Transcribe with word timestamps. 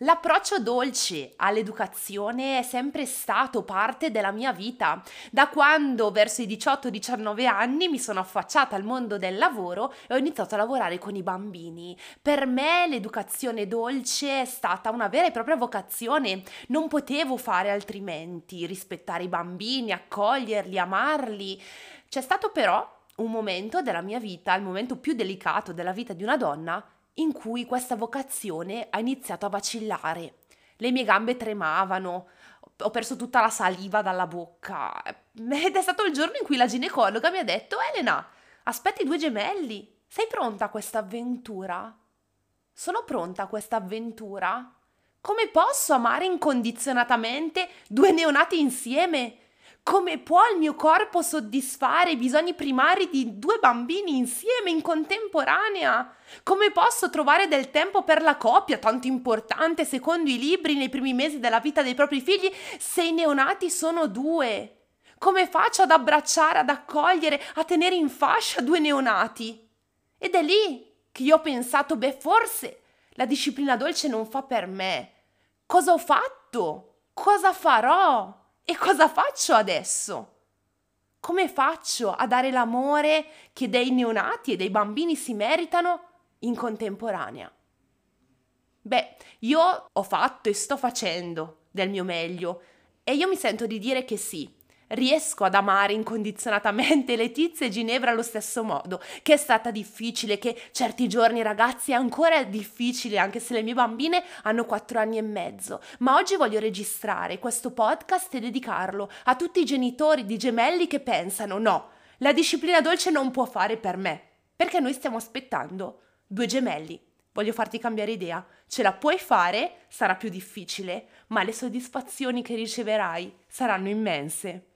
L'approccio 0.00 0.58
dolce 0.58 1.32
all'educazione 1.36 2.58
è 2.58 2.62
sempre 2.62 3.06
stato 3.06 3.62
parte 3.62 4.10
della 4.10 4.30
mia 4.30 4.52
vita. 4.52 5.02
Da 5.30 5.48
quando 5.48 6.10
verso 6.10 6.42
i 6.42 6.46
18-19 6.46 7.46
anni 7.46 7.88
mi 7.88 7.98
sono 7.98 8.20
affacciata 8.20 8.76
al 8.76 8.84
mondo 8.84 9.16
del 9.16 9.38
lavoro 9.38 9.94
e 10.06 10.12
ho 10.12 10.18
iniziato 10.18 10.54
a 10.54 10.58
lavorare 10.58 10.98
con 10.98 11.16
i 11.16 11.22
bambini. 11.22 11.98
Per 12.20 12.44
me 12.44 12.86
l'educazione 12.86 13.66
dolce 13.66 14.42
è 14.42 14.44
stata 14.44 14.90
una 14.90 15.08
vera 15.08 15.28
e 15.28 15.30
propria 15.30 15.56
vocazione. 15.56 16.42
Non 16.68 16.88
potevo 16.88 17.38
fare 17.38 17.70
altrimenti, 17.70 18.66
rispettare 18.66 19.22
i 19.22 19.28
bambini, 19.28 19.92
accoglierli, 19.92 20.78
amarli. 20.78 21.62
C'è 22.06 22.20
stato 22.20 22.50
però 22.50 22.86
un 23.16 23.30
momento 23.30 23.80
della 23.80 24.02
mia 24.02 24.20
vita, 24.20 24.54
il 24.54 24.62
momento 24.62 24.98
più 24.98 25.14
delicato 25.14 25.72
della 25.72 25.92
vita 25.92 26.12
di 26.12 26.22
una 26.22 26.36
donna, 26.36 26.84
in 27.18 27.32
cui 27.32 27.64
questa 27.64 27.96
vocazione 27.96 28.88
ha 28.90 28.98
iniziato 28.98 29.46
a 29.46 29.50
vacillare. 29.50 30.38
Le 30.76 30.90
mie 30.90 31.04
gambe 31.04 31.36
tremavano, 31.36 32.28
ho 32.78 32.90
perso 32.90 33.16
tutta 33.16 33.40
la 33.40 33.48
saliva 33.48 34.02
dalla 34.02 34.26
bocca 34.26 35.02
ed 35.04 35.76
è 35.76 35.82
stato 35.82 36.04
il 36.04 36.12
giorno 36.12 36.36
in 36.38 36.44
cui 36.44 36.56
la 36.56 36.66
ginecologa 36.66 37.30
mi 37.30 37.38
ha 37.38 37.44
detto 37.44 37.76
Elena, 37.92 38.26
aspetti 38.64 39.04
due 39.04 39.16
gemelli, 39.16 40.00
sei 40.06 40.26
pronta 40.26 40.66
a 40.66 40.68
questa 40.68 40.98
avventura? 40.98 41.96
Sono 42.72 43.04
pronta 43.04 43.44
a 43.44 43.46
questa 43.46 43.76
avventura? 43.76 44.74
Come 45.20 45.48
posso 45.48 45.94
amare 45.94 46.26
incondizionatamente 46.26 47.68
due 47.88 48.12
neonati 48.12 48.60
insieme? 48.60 49.38
Come 49.86 50.18
può 50.18 50.40
il 50.52 50.58
mio 50.58 50.74
corpo 50.74 51.22
soddisfare 51.22 52.10
i 52.10 52.16
bisogni 52.16 52.54
primari 52.54 53.08
di 53.08 53.38
due 53.38 53.60
bambini 53.60 54.16
insieme 54.16 54.70
in 54.70 54.82
contemporanea? 54.82 56.12
Come 56.42 56.72
posso 56.72 57.08
trovare 57.08 57.46
del 57.46 57.70
tempo 57.70 58.02
per 58.02 58.20
la 58.20 58.34
coppia, 58.34 58.78
tanto 58.78 59.06
importante 59.06 59.84
secondo 59.84 60.28
i 60.28 60.40
libri 60.40 60.74
nei 60.74 60.88
primi 60.88 61.12
mesi 61.12 61.38
della 61.38 61.60
vita 61.60 61.82
dei 61.82 61.94
propri 61.94 62.20
figli, 62.20 62.52
se 62.80 63.04
i 63.04 63.12
neonati 63.12 63.70
sono 63.70 64.08
due? 64.08 64.86
Come 65.18 65.46
faccio 65.46 65.82
ad 65.82 65.92
abbracciare, 65.92 66.58
ad 66.58 66.68
accogliere, 66.68 67.40
a 67.54 67.62
tenere 67.62 67.94
in 67.94 68.08
fascia 68.08 68.60
due 68.62 68.80
neonati? 68.80 69.68
Ed 70.18 70.34
è 70.34 70.42
lì 70.42 70.84
che 71.12 71.22
io 71.22 71.36
ho 71.36 71.40
pensato, 71.40 71.94
beh, 71.94 72.16
forse 72.18 72.80
la 73.10 73.24
disciplina 73.24 73.76
dolce 73.76 74.08
non 74.08 74.26
fa 74.26 74.42
per 74.42 74.66
me. 74.66 75.12
Cosa 75.64 75.92
ho 75.92 75.98
fatto? 75.98 77.02
Cosa 77.12 77.52
farò? 77.52 78.45
E 78.68 78.76
cosa 78.76 79.08
faccio 79.08 79.54
adesso? 79.54 80.32
Come 81.20 81.48
faccio 81.48 82.10
a 82.10 82.26
dare 82.26 82.50
l'amore 82.50 83.26
che 83.52 83.68
dei 83.68 83.92
neonati 83.92 84.52
e 84.52 84.56
dei 84.56 84.70
bambini 84.70 85.14
si 85.14 85.34
meritano 85.34 86.00
in 86.40 86.56
contemporanea? 86.56 87.48
Beh, 88.82 89.16
io 89.40 89.88
ho 89.92 90.02
fatto 90.02 90.48
e 90.48 90.52
sto 90.52 90.76
facendo 90.76 91.66
del 91.70 91.90
mio 91.90 92.02
meglio 92.02 92.60
e 93.04 93.14
io 93.14 93.28
mi 93.28 93.36
sento 93.36 93.68
di 93.68 93.78
dire 93.78 94.04
che 94.04 94.16
sì, 94.16 94.52
riesco 94.88 95.44
ad 95.44 95.54
amare 95.54 95.92
incondizionatamente 95.92 97.14
Letizia 97.16 97.66
e 97.66 97.70
Ginevra 97.70 98.10
allo 98.10 98.22
stesso 98.22 98.62
modo, 98.62 99.00
che 99.22 99.34
è 99.34 99.36
stata 99.36 99.70
difficile, 99.70 100.38
che 100.38 100.60
certi 100.72 101.08
giorni 101.08 101.42
ragazzi 101.42 101.92
è 101.92 101.94
ancora 101.94 102.42
difficile, 102.44 103.18
anche 103.18 103.40
se 103.40 103.54
le 103.54 103.62
mie 103.62 103.74
bambine 103.74 104.22
hanno 104.42 104.64
quattro 104.64 104.98
anni 104.98 105.18
e 105.18 105.22
mezzo. 105.22 105.80
Ma 105.98 106.16
oggi 106.16 106.36
voglio 106.36 106.58
registrare 106.58 107.38
questo 107.38 107.72
podcast 107.72 108.34
e 108.34 108.40
dedicarlo 108.40 109.10
a 109.24 109.36
tutti 109.36 109.60
i 109.60 109.64
genitori 109.64 110.24
di 110.24 110.36
gemelli 110.36 110.86
che 110.86 111.00
pensano 111.00 111.58
no, 111.58 111.90
la 112.18 112.32
disciplina 112.32 112.80
dolce 112.80 113.10
non 113.10 113.30
può 113.30 113.44
fare 113.44 113.76
per 113.76 113.96
me, 113.96 114.22
perché 114.54 114.80
noi 114.80 114.92
stiamo 114.92 115.16
aspettando 115.16 116.00
due 116.26 116.46
gemelli. 116.46 116.98
Voglio 117.32 117.52
farti 117.52 117.78
cambiare 117.78 118.12
idea. 118.12 118.44
Ce 118.66 118.82
la 118.82 118.94
puoi 118.94 119.18
fare, 119.18 119.84
sarà 119.88 120.14
più 120.14 120.30
difficile, 120.30 121.08
ma 121.28 121.42
le 121.42 121.52
soddisfazioni 121.52 122.42
che 122.42 122.54
riceverai 122.54 123.40
saranno 123.46 123.90
immense. 123.90 124.75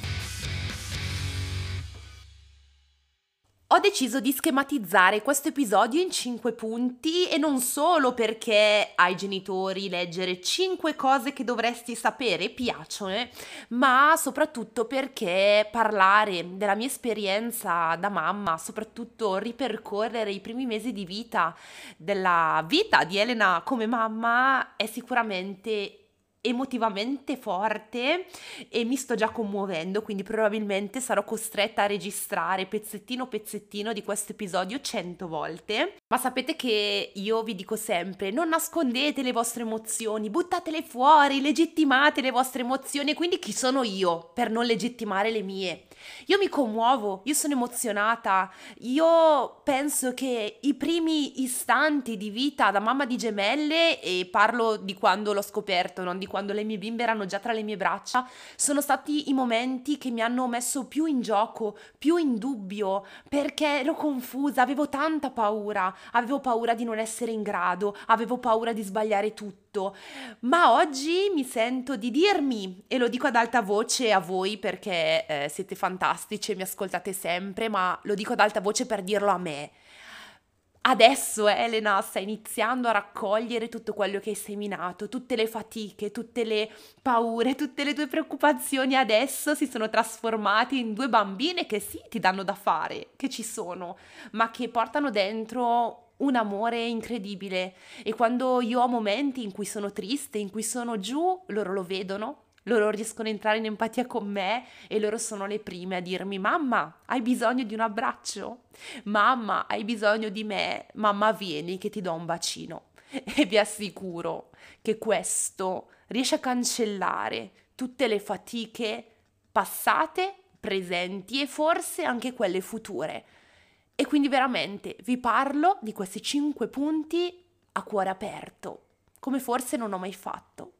Deciso 3.81 4.19
di 4.19 4.31
schematizzare 4.31 5.21
questo 5.21 5.49
episodio 5.49 5.99
in 5.99 6.11
5 6.11 6.53
punti 6.53 7.27
e 7.27 7.37
non 7.37 7.59
solo 7.59 8.13
perché 8.13 8.91
ai 8.95 9.17
genitori 9.17 9.89
leggere 9.89 10.39
5 10.39 10.95
cose 10.95 11.33
che 11.33 11.43
dovresti 11.43 11.95
sapere 11.95 12.49
piacciono, 12.49 13.11
eh, 13.11 13.29
ma 13.69 14.13
soprattutto 14.15 14.85
perché 14.85 15.67
parlare 15.69 16.55
della 16.55 16.75
mia 16.75 16.87
esperienza 16.87 17.95
da 17.95 18.09
mamma, 18.09 18.57
soprattutto 18.57 19.37
ripercorrere 19.37 20.31
i 20.31 20.39
primi 20.39 20.65
mesi 20.65 20.93
di 20.93 21.03
vita 21.03 21.53
della 21.97 22.63
vita 22.67 23.03
di 23.03 23.17
Elena 23.17 23.61
come 23.65 23.87
mamma 23.87 24.75
è 24.75 24.85
sicuramente 24.85 26.00
emotivamente 26.41 27.37
forte 27.37 28.25
e 28.69 28.83
mi 28.83 28.95
sto 28.95 29.15
già 29.15 29.29
commuovendo, 29.29 30.01
quindi 30.01 30.23
probabilmente 30.23 30.99
sarò 30.99 31.23
costretta 31.23 31.83
a 31.83 31.87
registrare 31.87 32.65
pezzettino 32.65 33.27
pezzettino 33.27 33.93
di 33.93 34.03
questo 34.03 34.31
episodio 34.31 34.81
cento 34.81 35.27
volte. 35.27 36.00
Ma 36.11 36.17
sapete 36.17 36.57
che 36.57 37.13
io 37.15 37.41
vi 37.41 37.55
dico 37.55 37.77
sempre, 37.77 38.31
non 38.31 38.49
nascondete 38.49 39.21
le 39.21 39.31
vostre 39.31 39.61
emozioni, 39.61 40.29
buttatele 40.29 40.83
fuori, 40.83 41.39
legittimate 41.39 42.19
le 42.19 42.31
vostre 42.31 42.63
emozioni, 42.63 43.13
quindi 43.13 43.39
chi 43.39 43.53
sono 43.53 43.81
io 43.83 44.29
per 44.33 44.49
non 44.49 44.65
legittimare 44.65 45.31
le 45.31 45.41
mie? 45.41 45.85
Io 46.25 46.37
mi 46.37 46.49
commuovo, 46.49 47.21
io 47.23 47.33
sono 47.33 47.53
emozionata, 47.53 48.51
io 48.79 49.61
penso 49.63 50.13
che 50.13 50.57
i 50.59 50.73
primi 50.73 51.43
istanti 51.43 52.17
di 52.17 52.29
vita 52.29 52.71
da 52.71 52.81
mamma 52.81 53.05
di 53.05 53.15
gemelle, 53.15 54.01
e 54.01 54.27
parlo 54.29 54.75
di 54.75 54.95
quando 54.95 55.31
l'ho 55.31 55.41
scoperto, 55.41 56.03
non 56.03 56.17
di 56.17 56.25
quando 56.25 56.51
le 56.51 56.65
mie 56.65 56.77
bimbe 56.77 57.03
erano 57.03 57.25
già 57.25 57.39
tra 57.39 57.53
le 57.53 57.63
mie 57.63 57.77
braccia, 57.77 58.27
sono 58.57 58.81
stati 58.81 59.29
i 59.29 59.33
momenti 59.33 59.97
che 59.97 60.09
mi 60.09 60.21
hanno 60.21 60.45
messo 60.47 60.87
più 60.87 61.05
in 61.05 61.21
gioco, 61.21 61.77
più 61.97 62.17
in 62.17 62.37
dubbio, 62.37 63.05
perché 63.29 63.79
ero 63.79 63.93
confusa, 63.93 64.61
avevo 64.61 64.89
tanta 64.89 65.29
paura, 65.29 65.95
avevo 66.11 66.39
paura 66.39 66.73
di 66.73 66.83
non 66.83 66.99
essere 66.99 67.31
in 67.31 67.43
grado, 67.43 67.95
avevo 68.07 68.37
paura 68.37 68.73
di 68.73 68.81
sbagliare 68.81 69.33
tutto, 69.33 69.95
ma 70.41 70.73
oggi 70.73 71.31
mi 71.33 71.43
sento 71.43 71.95
di 71.95 72.11
dirmi, 72.11 72.83
e 72.87 72.97
lo 72.97 73.07
dico 73.07 73.27
ad 73.27 73.35
alta 73.35 73.61
voce 73.61 74.11
a 74.11 74.19
voi 74.19 74.57
perché 74.57 75.25
eh, 75.25 75.49
siete 75.49 75.75
fantastici, 75.75 76.51
e 76.51 76.55
mi 76.55 76.63
ascoltate 76.63 77.13
sempre, 77.13 77.69
ma 77.69 77.97
lo 78.03 78.13
dico 78.13 78.33
ad 78.33 78.39
alta 78.39 78.61
voce 78.61 78.85
per 78.85 79.01
dirlo 79.01 79.29
a 79.29 79.37
me. 79.37 79.71
Adesso 80.83 81.47
Elena 81.47 82.01
sta 82.01 82.17
iniziando 82.17 82.87
a 82.87 82.91
raccogliere 82.91 83.69
tutto 83.69 83.93
quello 83.93 84.19
che 84.19 84.31
hai 84.31 84.35
seminato, 84.35 85.09
tutte 85.09 85.35
le 85.35 85.45
fatiche, 85.45 86.09
tutte 86.09 86.43
le 86.43 86.71
paure, 87.03 87.53
tutte 87.53 87.83
le 87.83 87.93
tue 87.93 88.07
preoccupazioni 88.07 88.95
adesso 88.95 89.53
si 89.53 89.67
sono 89.67 89.91
trasformate 89.91 90.75
in 90.75 90.95
due 90.95 91.07
bambine 91.07 91.67
che 91.67 91.79
sì, 91.79 92.01
ti 92.09 92.19
danno 92.19 92.41
da 92.41 92.55
fare, 92.55 93.09
che 93.15 93.29
ci 93.29 93.43
sono, 93.43 93.95
ma 94.31 94.49
che 94.49 94.69
portano 94.69 95.11
dentro 95.11 96.13
un 96.17 96.35
amore 96.35 96.83
incredibile. 96.83 97.75
E 98.01 98.15
quando 98.15 98.59
io 98.59 98.81
ho 98.81 98.87
momenti 98.87 99.43
in 99.43 99.51
cui 99.51 99.65
sono 99.65 99.91
triste, 99.91 100.39
in 100.39 100.49
cui 100.49 100.63
sono 100.63 100.97
giù, 100.97 101.43
loro 101.47 101.73
lo 101.73 101.83
vedono 101.83 102.45
loro 102.63 102.89
riescono 102.89 103.27
a 103.27 103.31
entrare 103.31 103.57
in 103.57 103.65
empatia 103.65 104.05
con 104.05 104.29
me 104.29 104.65
e 104.87 104.99
loro 104.99 105.17
sono 105.17 105.45
le 105.45 105.59
prime 105.59 105.97
a 105.97 105.99
dirmi 105.99 106.37
mamma, 106.37 107.01
hai 107.05 107.21
bisogno 107.21 107.63
di 107.63 107.73
un 107.73 107.79
abbraccio? 107.79 108.63
Mamma, 109.05 109.67
hai 109.67 109.83
bisogno 109.83 110.29
di 110.29 110.43
me? 110.43 110.87
Mamma, 110.93 111.31
vieni 111.31 111.77
che 111.77 111.89
ti 111.89 112.01
do 112.01 112.13
un 112.13 112.25
bacino. 112.25 112.89
E 113.35 113.45
vi 113.45 113.57
assicuro 113.57 114.51
che 114.81 114.97
questo 114.97 115.89
riesce 116.07 116.35
a 116.35 116.39
cancellare 116.39 117.51
tutte 117.75 118.07
le 118.07 118.19
fatiche 118.19 119.05
passate, 119.51 120.35
presenti 120.59 121.41
e 121.41 121.47
forse 121.47 122.03
anche 122.03 122.33
quelle 122.33 122.61
future. 122.61 123.25
E 123.95 124.05
quindi 124.05 124.29
veramente 124.29 124.95
vi 125.03 125.17
parlo 125.17 125.77
di 125.81 125.91
questi 125.91 126.21
cinque 126.21 126.67
punti 126.67 127.43
a 127.73 127.83
cuore 127.83 128.09
aperto, 128.09 128.85
come 129.19 129.39
forse 129.39 129.77
non 129.77 129.93
ho 129.93 129.97
mai 129.97 130.13
fatto. 130.13 130.73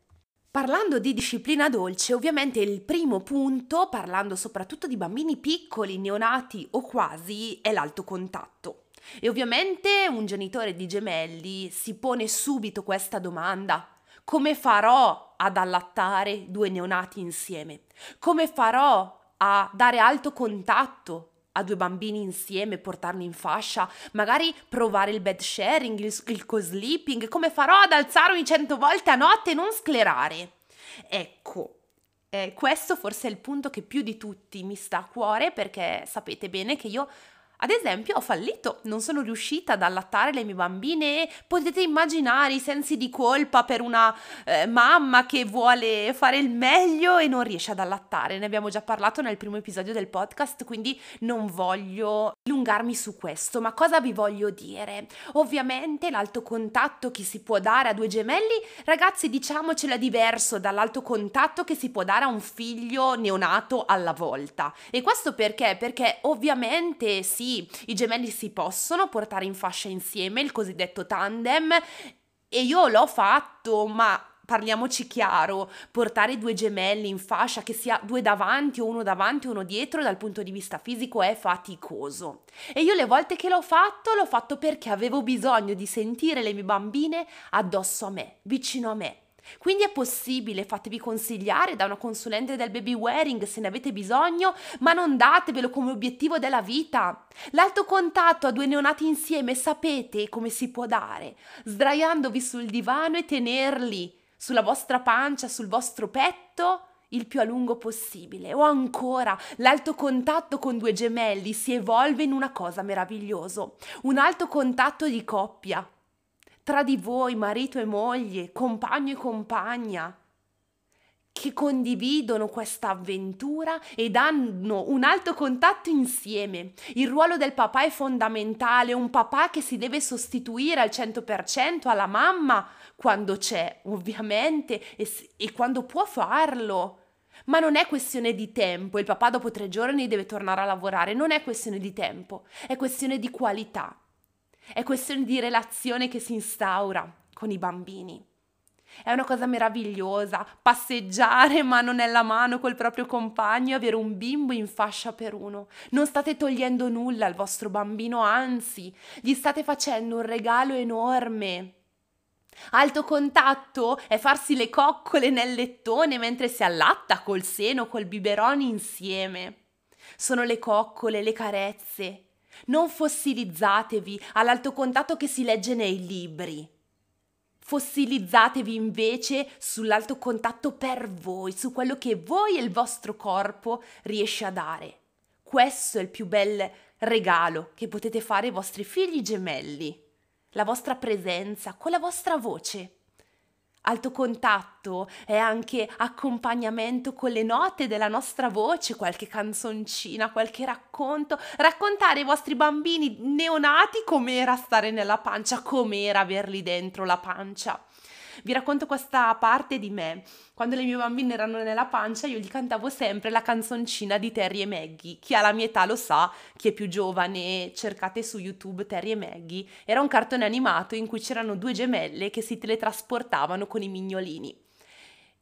Parlando 0.52 1.00
di 1.00 1.14
disciplina 1.14 1.70
dolce, 1.70 2.14
ovviamente 2.14 2.60
il 2.60 2.82
primo 2.82 3.22
punto, 3.22 3.88
parlando 3.88 4.36
soprattutto 4.36 4.86
di 4.86 4.98
bambini 4.98 5.38
piccoli, 5.38 5.98
neonati 5.98 6.68
o 6.72 6.82
quasi, 6.82 7.62
è 7.62 7.72
l'alto 7.72 8.04
contatto. 8.04 8.88
E 9.22 9.30
ovviamente 9.30 10.10
un 10.10 10.26
genitore 10.26 10.76
di 10.76 10.88
gemelli 10.88 11.70
si 11.72 11.96
pone 11.96 12.28
subito 12.28 12.84
questa 12.84 13.18
domanda. 13.18 13.88
Come 14.26 14.54
farò 14.54 15.36
ad 15.38 15.56
allattare 15.56 16.52
due 16.52 16.68
neonati 16.68 17.22
insieme? 17.22 17.84
Come 18.20 18.46
farò 18.48 19.20
a 19.38 19.72
dare 19.74 20.00
alto 20.00 20.34
contatto 20.34 21.31
a 21.54 21.64
due 21.64 21.76
bambini 21.76 22.22
insieme, 22.22 22.78
portarli 22.78 23.24
in 23.24 23.34
fascia, 23.34 23.90
magari 24.14 24.54
provare 24.70 25.12
il 25.12 25.22
bed 25.22 25.40
sharing, 25.40 26.00
il, 26.00 26.14
il 26.28 26.46
co-sleeping, 26.46 27.28
come 27.28 27.50
farò 27.50 27.82
ad 27.82 27.92
alzarmi 27.92 28.46
cento 28.46 28.78
volte 28.78 29.10
a 29.10 29.16
notte 29.16 29.52
e 29.52 29.54
non 29.54 29.72
sclerare. 29.72 30.52
Ecco, 31.08 31.80
eh, 32.30 32.54
questo 32.54 32.96
forse 32.96 33.28
è 33.28 33.32
il 33.32 33.38
punto 33.38 33.70
che 33.70 33.82
più 33.82 34.02
di 34.02 34.16
tutti 34.16 34.64
mi 34.64 34.76
sta 34.76 35.00
a 35.00 35.06
cuore 35.06 35.52
perché 35.52 36.06
sapete 36.08 36.50
bene 36.50 36.78
che 36.78 36.88
io 36.88 37.10
ad 37.64 37.70
esempio, 37.70 38.16
ho 38.16 38.22
fallito, 38.22 38.80
non 38.84 39.02
sono 39.02 39.22
riuscita 39.22 39.74
ad 39.74 39.84
allattare 39.84 40.32
le 40.34 40.44
mie 40.44 40.56
bambine 40.56 41.22
e 41.22 41.30
potete 41.46 41.82
immaginare 41.82 42.56
i 42.56 42.60
sensi 42.60 42.98
di 42.98 43.08
colpa 43.08 43.64
per 43.66 43.82
una 43.82 44.16
eh, 44.46 44.66
mamma 44.66 45.28
che 45.28 45.46
vuole 45.46 46.12
fare 46.16 46.40
il 46.40 46.50
meglio 46.50 47.20
e 47.20 47.28
non 47.28 47.44
riesce 47.44 47.70
ad 47.70 47.78
allattare. 47.78 48.40
Ne 48.40 48.46
abbiamo 48.46 48.70
già 48.70 48.82
parlato 48.82 49.22
nel 49.22 49.38
primo 49.38 49.58
episodio 49.58 49.94
del 49.94 50.08
podcast, 50.08 50.64
quindi 50.64 51.00
non 51.20 51.46
voglio 51.46 52.32
allungarmi 52.48 52.96
su 52.96 53.16
questo, 53.16 53.62
ma 53.62 53.74
cosa 53.74 54.02
vi 54.02 54.12
voglio 54.12 54.50
dire? 54.50 55.06
Ovviamente 55.34 56.10
l'alto 56.10 56.42
contatto 56.42 57.12
che 57.12 57.22
si 57.22 57.42
può 57.42 57.60
dare 57.60 57.90
a 57.90 57.94
due 57.94 58.08
gemelli, 58.08 58.60
ragazzi, 58.86 59.30
diciamocela 59.30 59.98
diverso 59.98 60.58
dall'alto 60.58 61.04
contatto 61.04 61.64
che 61.64 61.76
si 61.76 61.92
può 61.92 62.04
dare 62.04 62.26
a 62.26 62.28
un 62.28 62.42
figlio 62.42 63.14
neonato 63.14 63.86
alla 63.86 64.14
volta. 64.14 64.74
E 64.90 65.04
questo 65.04 65.36
perché? 65.36 65.76
Perché 65.80 66.18
ovviamente 66.22 67.22
sì, 67.22 67.50
i 67.58 67.94
gemelli 67.94 68.30
si 68.30 68.52
possono 68.52 69.10
portare 69.10 69.46
in 69.46 69.54
fascia 69.54 69.88
insieme, 69.88 70.42
il 70.42 70.52
cosiddetto 70.52 71.06
tandem, 71.06 71.72
e 72.50 72.62
io 72.62 72.88
l'ho 72.88 73.08
fatto, 73.08 73.88
ma 73.88 74.22
parliamoci 74.46 75.08
chiaro, 75.08 75.72
portare 75.92 76.38
due 76.38 76.54
gemelli 76.54 77.08
in 77.08 77.18
fascia, 77.18 77.64
che 77.64 77.72
sia 77.72 78.02
due 78.04 78.22
davanti 78.22 78.82
o 78.82 78.86
uno 78.86 79.02
davanti 79.02 79.48
o 79.48 79.52
uno 79.52 79.64
dietro, 79.64 80.04
dal 80.04 80.18
punto 80.18 80.44
di 80.44 80.52
vista 80.52 80.78
fisico 80.78 81.22
è 81.22 81.36
faticoso. 81.36 82.44
E 82.74 82.82
io 82.82 82.94
le 82.94 83.06
volte 83.06 83.38
che 83.38 83.48
l'ho 83.48 83.62
fatto, 83.62 84.14
l'ho 84.14 84.26
fatto 84.26 84.58
perché 84.58 84.90
avevo 84.90 85.24
bisogno 85.24 85.74
di 85.74 85.86
sentire 85.86 86.44
le 86.44 86.52
mie 86.52 86.66
bambine 86.66 87.26
addosso 87.52 88.08
a 88.08 88.10
me, 88.10 88.40
vicino 88.42 88.92
a 88.92 88.96
me. 88.96 89.21
Quindi 89.58 89.84
è 89.84 89.90
possibile, 89.90 90.66
fatevi 90.66 91.00
consigliare 91.00 91.76
da 91.76 91.86
una 91.86 91.96
consulente 91.96 92.56
del 92.56 92.70
baby 92.70 92.94
wearing 92.94 93.44
se 93.44 93.60
ne 93.60 93.68
avete 93.68 93.92
bisogno, 93.92 94.54
ma 94.80 94.94
non 94.94 95.18
datevelo 95.18 95.70
come 95.70 95.92
obiettivo 95.92 96.40
della 96.40 96.62
vita. 96.62 97.26
L'alto 97.52 97.86
contatto 97.86 98.48
a 98.48 98.52
due 98.52 98.66
neonati 98.66 99.06
insieme 99.06 99.56
sapete 99.56 100.30
come 100.30 100.50
si 100.50 100.70
può 100.70 100.86
dare, 100.86 101.36
sdraiandovi 101.66 102.42
sul 102.42 102.66
divano 102.66 103.18
e 103.18 103.26
tenerli 103.26 104.18
sulla 104.36 104.62
vostra 104.62 105.00
pancia, 105.00 105.48
sul 105.48 105.68
vostro 105.68 106.08
petto 106.08 106.86
il 107.10 107.28
più 107.28 107.40
a 107.40 107.44
lungo 107.44 107.78
possibile. 107.78 108.54
O 108.54 108.62
ancora, 108.62 109.38
l'alto 109.58 109.94
contatto 109.94 110.60
con 110.60 110.78
due 110.78 110.94
gemelli 110.94 111.54
si 111.54 111.74
evolve 111.74 112.24
in 112.24 112.32
una 112.32 112.52
cosa 112.52 112.82
meravigliosa, 112.82 113.70
un 114.04 114.18
alto 114.18 114.48
contatto 114.48 115.08
di 115.08 115.24
coppia 115.24 115.88
tra 116.64 116.84
di 116.84 116.98
voi, 116.98 117.36
marito 117.36 117.80
e 117.80 117.86
moglie, 117.86 118.52
compagno 118.52 119.14
e 119.14 119.16
compagna, 119.16 120.16
che 121.32 121.54
condividono 121.54 122.48
questa 122.48 122.90
avventura 122.90 123.80
ed 123.96 124.16
hanno 124.16 124.84
un 124.90 125.04
alto 125.04 125.34
contatto 125.34 125.90
insieme. 125.90 126.74
Il 126.94 127.08
ruolo 127.08 127.38
del 127.38 127.54
papà 127.54 127.84
è 127.84 127.90
fondamentale, 127.90 128.94
un 128.94 129.10
papà 129.10 129.50
che 129.50 129.62
si 129.62 129.78
deve 129.78 130.02
sostituire 130.02 130.82
al 130.82 130.90
100% 130.90 131.88
alla 131.88 132.06
mamma 132.06 132.68
quando 132.96 133.38
c'è, 133.38 133.82
ovviamente, 133.84 134.96
e, 134.96 135.10
e 135.38 135.52
quando 135.52 135.84
può 135.84 136.06
farlo. 136.06 136.98
Ma 137.46 137.60
non 137.60 137.76
è 137.76 137.88
questione 137.88 138.36
di 138.36 138.52
tempo, 138.52 139.00
il 139.00 139.06
papà 139.06 139.32
dopo 139.32 139.50
tre 139.50 139.68
giorni 139.68 140.08
deve 140.08 140.28
tornare 140.28 140.62
a 140.62 140.66
lavorare, 140.66 141.14
non 141.14 141.32
è 141.32 141.42
questione 141.42 141.80
di 141.80 141.92
tempo, 141.92 142.46
è 142.68 142.76
questione 142.76 143.18
di 143.18 143.32
qualità. 143.32 143.98
È 144.74 144.84
questione 144.84 145.24
di 145.24 145.40
relazione 145.40 146.08
che 146.08 146.20
si 146.20 146.34
instaura 146.34 147.12
con 147.34 147.52
i 147.52 147.58
bambini. 147.58 148.24
È 149.04 149.12
una 149.12 149.24
cosa 149.24 149.46
meravigliosa 149.46 150.46
passeggiare 150.62 151.64
mano 151.64 151.92
nella 151.94 152.24
mano 152.24 152.60
col 152.60 152.76
proprio 152.76 153.06
compagno 153.06 153.72
e 153.72 153.76
avere 153.76 153.96
un 153.96 154.18
bimbo 154.18 154.54
in 154.54 154.68
fascia 154.68 155.14
per 155.14 155.34
uno. 155.34 155.68
Non 155.92 156.06
state 156.06 156.38
togliendo 156.38 156.90
nulla 156.90 157.26
al 157.26 157.34
vostro 157.34 157.70
bambino, 157.70 158.22
anzi, 158.22 158.94
gli 159.22 159.34
state 159.34 159.64
facendo 159.64 160.18
un 160.18 160.24
regalo 160.24 160.74
enorme. 160.74 161.76
Alto 162.72 163.04
contatto 163.04 163.98
è 164.08 164.18
farsi 164.18 164.56
le 164.56 164.70
coccole 164.70 165.30
nel 165.30 165.54
lettone 165.54 166.18
mentre 166.18 166.48
si 166.48 166.64
allatta 166.64 167.22
col 167.22 167.44
seno, 167.44 167.88
col 167.88 168.06
biberone 168.06 168.64
insieme. 168.64 169.56
Sono 170.18 170.44
le 170.44 170.60
coccole, 170.60 171.22
le 171.22 171.32
carezze, 171.32 172.26
non 172.66 172.90
fossilizzatevi 172.90 174.22
all'alto 174.34 174.74
contatto 174.74 175.18
che 175.18 175.28
si 175.28 175.44
legge 175.44 175.74
nei 175.76 176.06
libri. 176.06 176.68
Fossilizzatevi 177.60 178.76
invece 178.76 179.48
sull'alto 179.58 180.18
contatto 180.18 180.74
per 180.74 181.10
voi, 181.10 181.52
su 181.52 181.72
quello 181.72 181.98
che 181.98 182.16
voi 182.16 182.58
e 182.58 182.62
il 182.62 182.72
vostro 182.72 183.16
corpo 183.16 183.84
riesce 184.04 184.46
a 184.46 184.52
dare. 184.52 185.00
Questo 185.42 185.98
è 185.98 186.02
il 186.02 186.10
più 186.10 186.26
bel 186.26 186.70
regalo 187.00 187.72
che 187.74 187.88
potete 187.88 188.22
fare 188.22 188.48
ai 188.48 188.54
vostri 188.54 188.84
figli 188.84 189.22
gemelli. 189.22 189.98
La 190.52 190.64
vostra 190.64 190.96
presenza 190.96 191.74
con 191.74 191.92
la 191.92 192.00
vostra 192.00 192.38
voce. 192.38 193.01
Alto 193.84 194.12
contatto 194.12 195.10
è 195.26 195.36
anche 195.36 195.90
accompagnamento 195.98 197.14
con 197.14 197.32
le 197.32 197.42
note 197.42 197.88
della 197.88 198.08
nostra 198.08 198.48
voce, 198.48 198.96
qualche 198.96 199.26
canzoncina, 199.26 200.32
qualche 200.32 200.66
racconto, 200.66 201.40
raccontare 201.58 202.20
ai 202.20 202.26
vostri 202.26 202.56
bambini 202.56 203.18
neonati 203.20 204.04
com'era 204.06 204.56
stare 204.56 204.92
nella 204.92 205.18
pancia, 205.18 205.64
com'era 205.64 206.20
averli 206.20 206.62
dentro 206.62 207.06
la 207.06 207.18
pancia. 207.18 207.84
Vi 208.44 208.54
racconto 208.54 208.86
questa 208.86 209.36
parte 209.36 209.78
di 209.78 209.90
me. 209.90 210.24
Quando 210.54 210.76
le 210.76 210.84
mie 210.84 210.96
bambine 210.96 211.34
erano 211.34 211.62
nella 211.62 211.86
pancia, 211.86 212.28
io 212.28 212.40
gli 212.40 212.48
cantavo 212.48 212.90
sempre 212.90 213.30
la 213.30 213.42
canzoncina 213.42 214.18
di 214.18 214.32
Terry 214.32 214.62
e 214.62 214.66
Maggie. 214.66 215.18
Chi 215.20 215.36
ha 215.36 215.42
la 215.42 215.54
mia 215.54 215.66
età 215.66 215.86
lo 215.86 215.96
sa, 215.96 216.32
chi 216.56 216.70
è 216.70 216.72
più 216.72 216.88
giovane, 216.88 217.72
cercate 217.76 218.24
su 218.24 218.40
YouTube 218.40 218.86
Terry 218.86 219.12
e 219.12 219.16
Maggie. 219.16 219.66
Era 219.86 220.02
un 220.02 220.08
cartone 220.08 220.46
animato 220.46 220.96
in 220.96 221.06
cui 221.06 221.20
c'erano 221.20 221.56
due 221.56 221.74
gemelle 221.74 222.30
che 222.30 222.42
si 222.42 222.58
teletrasportavano 222.58 223.68
con 223.68 223.82
i 223.82 223.90
mignolini. 223.90 224.56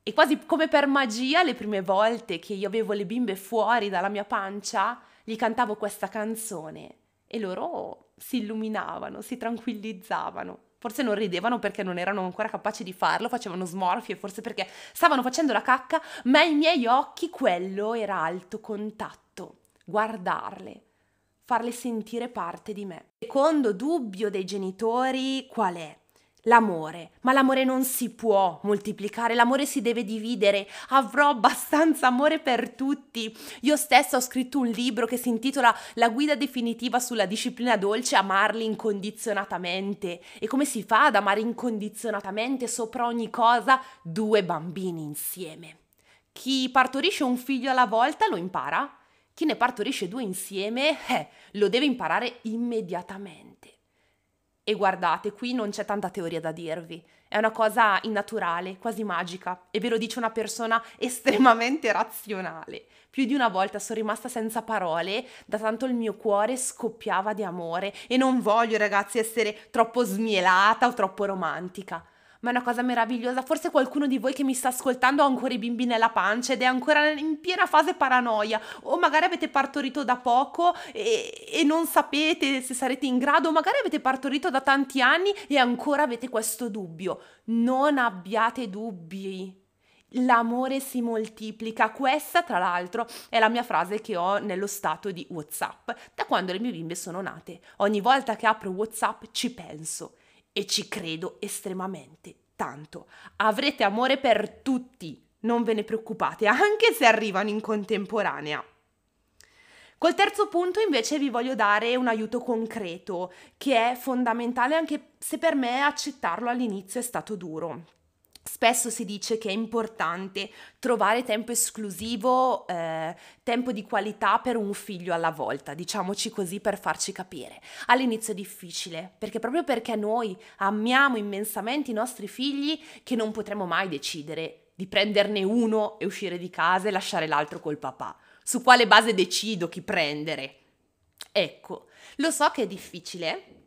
E 0.03 0.13
quasi 0.13 0.39
come 0.45 0.67
per 0.67 0.87
magia, 0.87 1.43
le 1.43 1.55
prime 1.55 1.81
volte 1.81 2.39
che 2.39 2.53
io 2.53 2.67
avevo 2.67 2.93
le 2.93 3.05
bimbe 3.05 3.35
fuori 3.35 3.89
dalla 3.89 4.09
mia 4.09 4.25
pancia, 4.25 4.99
gli 5.23 5.35
cantavo 5.35 5.75
questa 5.75 6.07
canzone 6.07 6.95
e 7.27 7.39
loro 7.39 8.13
si 8.17 8.37
illuminavano, 8.37 9.21
si 9.21 9.37
tranquillizzavano. 9.37 10.68
Forse 10.79 11.03
non 11.03 11.13
ridevano 11.13 11.59
perché 11.59 11.83
non 11.83 11.97
erano 11.97 12.23
ancora 12.23 12.47
capaci 12.47 12.85
di 12.85 12.93
farlo, 12.93 13.27
facevano 13.27 13.65
smorfie, 13.65 14.15
forse 14.15 14.39
perché 14.39 14.65
stavano 14.93 15.21
facendo 15.21 15.51
la 15.51 15.61
cacca, 15.61 16.01
ma 16.23 16.39
ai 16.39 16.55
miei 16.55 16.85
occhi 16.85 17.29
quello 17.29 17.93
era 17.93 18.21
alto 18.21 18.61
contatto. 18.61 19.57
Guardarle, 19.83 20.81
farle 21.43 21.73
sentire 21.73 22.29
parte 22.29 22.71
di 22.71 22.85
me. 22.85 23.05
Secondo 23.19 23.73
dubbio 23.73 24.29
dei 24.29 24.45
genitori 24.45 25.45
qual 25.47 25.75
è? 25.75 25.97
L'amore, 26.43 27.11
ma 27.21 27.33
l'amore 27.33 27.65
non 27.65 27.83
si 27.83 28.11
può 28.11 28.61
moltiplicare, 28.63 29.35
l'amore 29.35 29.65
si 29.65 29.81
deve 29.81 30.05
dividere. 30.05 30.67
Avrò 30.89 31.29
abbastanza 31.29 32.07
amore 32.07 32.39
per 32.39 32.71
tutti. 32.71 33.35
Io 33.61 33.75
stessa 33.75 34.15
ho 34.15 34.21
scritto 34.21 34.59
un 34.59 34.67
libro 34.67 35.05
che 35.05 35.17
si 35.17 35.27
intitola 35.27 35.75
La 35.95 36.09
guida 36.09 36.35
definitiva 36.35 36.99
sulla 36.99 37.25
disciplina 37.25 37.75
dolce, 37.75 38.15
amarli 38.15 38.63
incondizionatamente. 38.63 40.21
E 40.39 40.47
come 40.47 40.63
si 40.63 40.83
fa 40.83 41.05
ad 41.05 41.15
amare 41.15 41.41
incondizionatamente 41.41 42.67
sopra 42.67 43.05
ogni 43.05 43.29
cosa 43.29 43.81
due 44.01 44.43
bambini 44.43 45.03
insieme? 45.03 45.77
Chi 46.31 46.69
partorisce 46.69 47.25
un 47.25 47.35
figlio 47.35 47.69
alla 47.69 47.85
volta 47.85 48.27
lo 48.29 48.37
impara, 48.37 48.97
chi 49.33 49.43
ne 49.43 49.57
partorisce 49.57 50.07
due 50.07 50.23
insieme, 50.23 50.97
eh, 51.07 51.27
lo 51.53 51.67
deve 51.67 51.85
imparare 51.85 52.39
immediatamente. 52.43 53.78
E 54.69 54.75
guardate, 54.75 55.33
qui 55.33 55.55
non 55.55 55.71
c'è 55.71 55.83
tanta 55.83 56.11
teoria 56.11 56.39
da 56.39 56.51
dirvi, 56.51 57.03
è 57.27 57.39
una 57.39 57.49
cosa 57.49 57.97
innaturale, 58.03 58.77
quasi 58.77 59.03
magica, 59.03 59.63
e 59.71 59.79
ve 59.79 59.89
lo 59.89 59.97
dice 59.97 60.19
una 60.19 60.29
persona 60.29 60.79
estremamente 60.99 61.91
razionale. 61.91 62.85
Più 63.09 63.25
di 63.25 63.33
una 63.33 63.47
volta 63.47 63.79
sono 63.79 63.97
rimasta 63.97 64.27
senza 64.27 64.61
parole, 64.61 65.25
da 65.47 65.57
tanto 65.57 65.87
il 65.87 65.95
mio 65.95 66.13
cuore 66.13 66.55
scoppiava 66.55 67.33
di 67.33 67.43
amore. 67.43 67.95
E 68.07 68.15
non 68.15 68.41
voglio 68.41 68.77
ragazzi 68.77 69.17
essere 69.17 69.71
troppo 69.71 70.03
smielata 70.03 70.85
o 70.85 70.93
troppo 70.93 71.25
romantica 71.25 72.05
ma 72.41 72.49
è 72.49 72.53
una 72.53 72.63
cosa 72.63 72.81
meravigliosa. 72.81 73.41
Forse 73.41 73.69
qualcuno 73.71 74.07
di 74.07 74.17
voi 74.17 74.33
che 74.33 74.43
mi 74.43 74.53
sta 74.53 74.69
ascoltando 74.69 75.21
ha 75.21 75.25
ancora 75.25 75.53
i 75.53 75.57
bimbi 75.57 75.85
nella 75.85 76.09
pancia 76.09 76.53
ed 76.53 76.61
è 76.61 76.65
ancora 76.65 77.09
in 77.11 77.39
piena 77.39 77.65
fase 77.65 77.93
paranoia, 77.93 78.61
o 78.83 78.97
magari 78.97 79.25
avete 79.25 79.49
partorito 79.49 80.03
da 80.03 80.17
poco 80.17 80.73
e, 80.93 81.47
e 81.51 81.63
non 81.63 81.85
sapete 81.85 82.61
se 82.61 82.73
sarete 82.73 83.05
in 83.05 83.17
grado, 83.17 83.49
o 83.49 83.51
magari 83.51 83.77
avete 83.79 83.99
partorito 83.99 84.49
da 84.49 84.61
tanti 84.61 85.01
anni 85.01 85.31
e 85.47 85.57
ancora 85.57 86.03
avete 86.03 86.29
questo 86.29 86.69
dubbio. 86.69 87.21
Non 87.45 87.97
abbiate 87.97 88.69
dubbi. 88.69 89.57
l'amore 90.13 90.79
si 90.79 91.01
moltiplica. 91.01 91.91
Questa, 91.91 92.41
tra 92.43 92.57
l'altro, 92.57 93.07
è 93.29 93.37
la 93.37 93.49
mia 93.49 93.63
frase 93.63 94.01
che 94.01 94.15
ho 94.15 94.39
nello 94.39 94.67
stato 94.67 95.11
di 95.11 95.25
WhatsApp 95.29 95.91
da 96.15 96.25
quando 96.25 96.51
le 96.51 96.59
mie 96.59 96.71
bimbe 96.71 96.95
sono 96.95 97.21
nate. 97.21 97.59
Ogni 97.77 98.01
volta 98.01 98.35
che 98.35 98.47
apro 98.47 98.71
WhatsApp 98.71 99.25
ci 99.31 99.53
penso 99.53 100.15
e 100.59 100.65
ci 100.65 100.89
credo 100.89 101.37
estremamente 101.39 102.35
tanto. 102.57 103.07
Avrete 103.37 103.85
amore 103.85 104.17
per 104.17 104.59
tutti, 104.61 105.25
non 105.41 105.63
ve 105.63 105.73
ne 105.73 105.85
preoccupate, 105.85 106.47
anche 106.47 106.91
se 106.93 107.05
arrivano 107.05 107.47
in 107.47 107.61
contemporanea. 107.61 108.61
Col 109.97 110.15
terzo 110.15 110.49
punto 110.49 110.81
invece 110.81 111.17
vi 111.17 111.29
voglio 111.29 111.55
dare 111.55 111.95
un 111.95 112.09
aiuto 112.09 112.39
concreto 112.39 113.31
che 113.55 113.91
è 113.91 113.95
fondamentale 113.95 114.75
anche 114.75 115.11
se 115.17 115.37
per 115.37 115.55
me 115.55 115.81
accettarlo 115.81 116.49
all'inizio 116.49 116.99
è 116.99 117.03
stato 117.03 117.37
duro. 117.37 117.98
Spesso 118.41 118.89
si 118.89 119.05
dice 119.05 119.37
che 119.37 119.49
è 119.49 119.51
importante 119.51 120.49
trovare 120.79 121.23
tempo 121.23 121.51
esclusivo, 121.51 122.65
eh, 122.67 123.15
tempo 123.43 123.71
di 123.71 123.83
qualità 123.83 124.39
per 124.39 124.55
un 124.55 124.73
figlio 124.73 125.13
alla 125.13 125.31
volta, 125.31 125.73
diciamoci 125.73 126.29
così 126.29 126.59
per 126.59 126.79
farci 126.79 127.11
capire. 127.11 127.61
All'inizio 127.87 128.33
è 128.33 128.35
difficile, 128.35 129.13
perché 129.17 129.39
proprio 129.39 129.63
perché 129.63 129.95
noi 129.95 130.35
amiamo 130.57 131.17
immensamente 131.17 131.91
i 131.91 131.93
nostri 131.93 132.27
figli 132.27 132.79
che 133.03 133.15
non 133.15 133.31
potremo 133.31 133.65
mai 133.65 133.87
decidere 133.87 134.71
di 134.75 134.87
prenderne 134.87 135.43
uno 135.43 135.99
e 135.99 136.05
uscire 136.05 136.37
di 136.37 136.49
casa 136.49 136.87
e 136.87 136.91
lasciare 136.91 137.27
l'altro 137.27 137.59
col 137.59 137.77
papà. 137.77 138.17
Su 138.43 138.63
quale 138.63 138.87
base 138.87 139.13
decido 139.13 139.69
chi 139.69 139.81
prendere? 139.81 140.55
Ecco, 141.31 141.87
lo 142.15 142.31
so 142.31 142.49
che 142.49 142.63
è 142.63 142.67
difficile, 142.67 143.58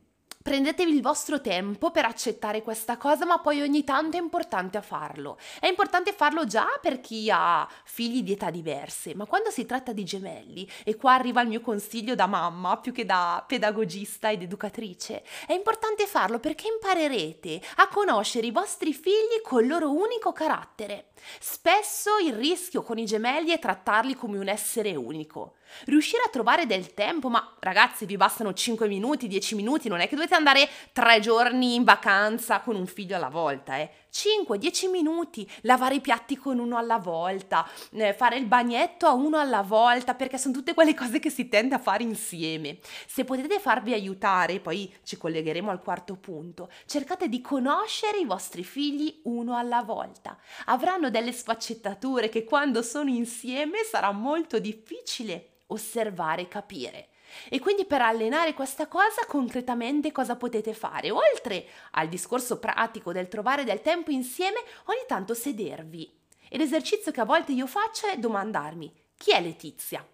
Prendetevi 0.42 0.92
il 0.92 1.02
vostro 1.02 1.40
tempo 1.40 1.92
per 1.92 2.04
accettare 2.04 2.62
questa 2.62 2.96
cosa, 2.96 3.24
ma 3.24 3.38
poi 3.38 3.60
ogni 3.60 3.84
tanto 3.84 4.16
è 4.16 4.20
importante 4.20 4.82
farlo. 4.82 5.38
È 5.60 5.68
importante 5.68 6.12
farlo 6.12 6.46
già 6.46 6.66
per 6.80 7.00
chi 7.00 7.30
ha 7.32 7.68
figli 7.84 8.24
di 8.24 8.32
età 8.32 8.50
diverse, 8.50 9.14
ma 9.14 9.24
quando 9.24 9.50
si 9.50 9.64
tratta 9.66 9.92
di 9.92 10.02
gemelli, 10.02 10.68
e 10.82 10.96
qua 10.96 11.14
arriva 11.14 11.42
il 11.42 11.48
mio 11.48 11.60
consiglio 11.60 12.16
da 12.16 12.26
mamma 12.26 12.76
più 12.78 12.90
che 12.90 13.04
da 13.04 13.44
pedagogista 13.46 14.32
ed 14.32 14.42
educatrice, 14.42 15.22
è 15.46 15.52
importante 15.52 16.06
farlo 16.06 16.40
perché 16.40 16.66
imparerete 16.66 17.60
a 17.76 17.86
conoscere 17.86 18.48
i 18.48 18.50
vostri 18.50 18.92
figli 18.92 19.40
col 19.44 19.68
loro 19.68 19.92
unico 19.92 20.32
carattere. 20.32 21.10
Spesso 21.38 22.18
il 22.18 22.34
rischio 22.34 22.82
con 22.82 22.98
i 22.98 23.04
gemelli 23.04 23.50
è 23.50 23.60
trattarli 23.60 24.16
come 24.16 24.38
un 24.38 24.48
essere 24.48 24.96
unico. 24.96 25.54
Riuscire 25.84 26.22
a 26.26 26.30
trovare 26.30 26.66
del 26.66 26.94
tempo, 26.94 27.28
ma 27.28 27.56
ragazzi 27.60 28.06
vi 28.06 28.16
bastano 28.16 28.52
5 28.52 28.88
minuti, 28.88 29.28
10 29.28 29.54
minuti, 29.54 29.88
non 29.88 30.00
è 30.00 30.08
che 30.08 30.14
dovete 30.14 30.34
andare 30.34 30.68
3 30.92 31.20
giorni 31.20 31.74
in 31.74 31.84
vacanza 31.84 32.60
con 32.60 32.76
un 32.76 32.86
figlio 32.86 33.16
alla 33.16 33.28
volta, 33.28 33.76
eh. 33.78 33.90
5-10 34.12 34.90
minuti, 34.90 35.50
lavare 35.62 35.94
i 35.94 36.00
piatti 36.00 36.36
con 36.36 36.58
uno 36.58 36.76
alla 36.76 36.98
volta, 36.98 37.66
eh, 37.92 38.12
fare 38.12 38.36
il 38.36 38.44
bagnetto 38.44 39.06
a 39.06 39.14
uno 39.14 39.38
alla 39.38 39.62
volta, 39.62 40.14
perché 40.14 40.36
sono 40.36 40.52
tutte 40.52 40.74
quelle 40.74 40.94
cose 40.94 41.18
che 41.18 41.30
si 41.30 41.48
tende 41.48 41.74
a 41.74 41.78
fare 41.78 42.02
insieme. 42.02 42.78
Se 43.06 43.24
potete 43.24 43.58
farvi 43.58 43.94
aiutare, 43.94 44.60
poi 44.60 44.92
ci 45.02 45.16
collegheremo 45.16 45.70
al 45.70 45.80
quarto 45.80 46.16
punto, 46.16 46.70
cercate 46.86 47.28
di 47.28 47.40
conoscere 47.40 48.18
i 48.18 48.26
vostri 48.26 48.64
figli 48.64 49.20
uno 49.24 49.56
alla 49.56 49.82
volta. 49.82 50.36
Avranno 50.66 51.08
delle 51.08 51.32
sfaccettature 51.32 52.28
che 52.28 52.44
quando 52.44 52.82
sono 52.82 53.08
insieme 53.08 53.78
sarà 53.84 54.12
molto 54.12 54.58
difficile 54.58 55.62
osservare 55.68 56.42
e 56.42 56.48
capire. 56.48 57.08
E 57.48 57.58
quindi 57.60 57.84
per 57.84 58.02
allenare 58.02 58.54
questa 58.54 58.86
cosa 58.86 59.24
concretamente 59.26 60.12
cosa 60.12 60.36
potete 60.36 60.74
fare? 60.74 61.10
Oltre 61.10 61.66
al 61.92 62.08
discorso 62.08 62.58
pratico 62.58 63.12
del 63.12 63.28
trovare 63.28 63.64
del 63.64 63.80
tempo 63.80 64.10
insieme, 64.10 64.58
ogni 64.86 65.04
tanto 65.06 65.34
sedervi. 65.34 66.10
E 66.48 66.58
l'esercizio 66.58 67.12
che 67.12 67.20
a 67.20 67.24
volte 67.24 67.52
io 67.52 67.66
faccio 67.66 68.06
è 68.06 68.18
domandarmi 68.18 69.00
chi 69.22 69.30
è 69.30 69.40
Letizia? 69.40 70.04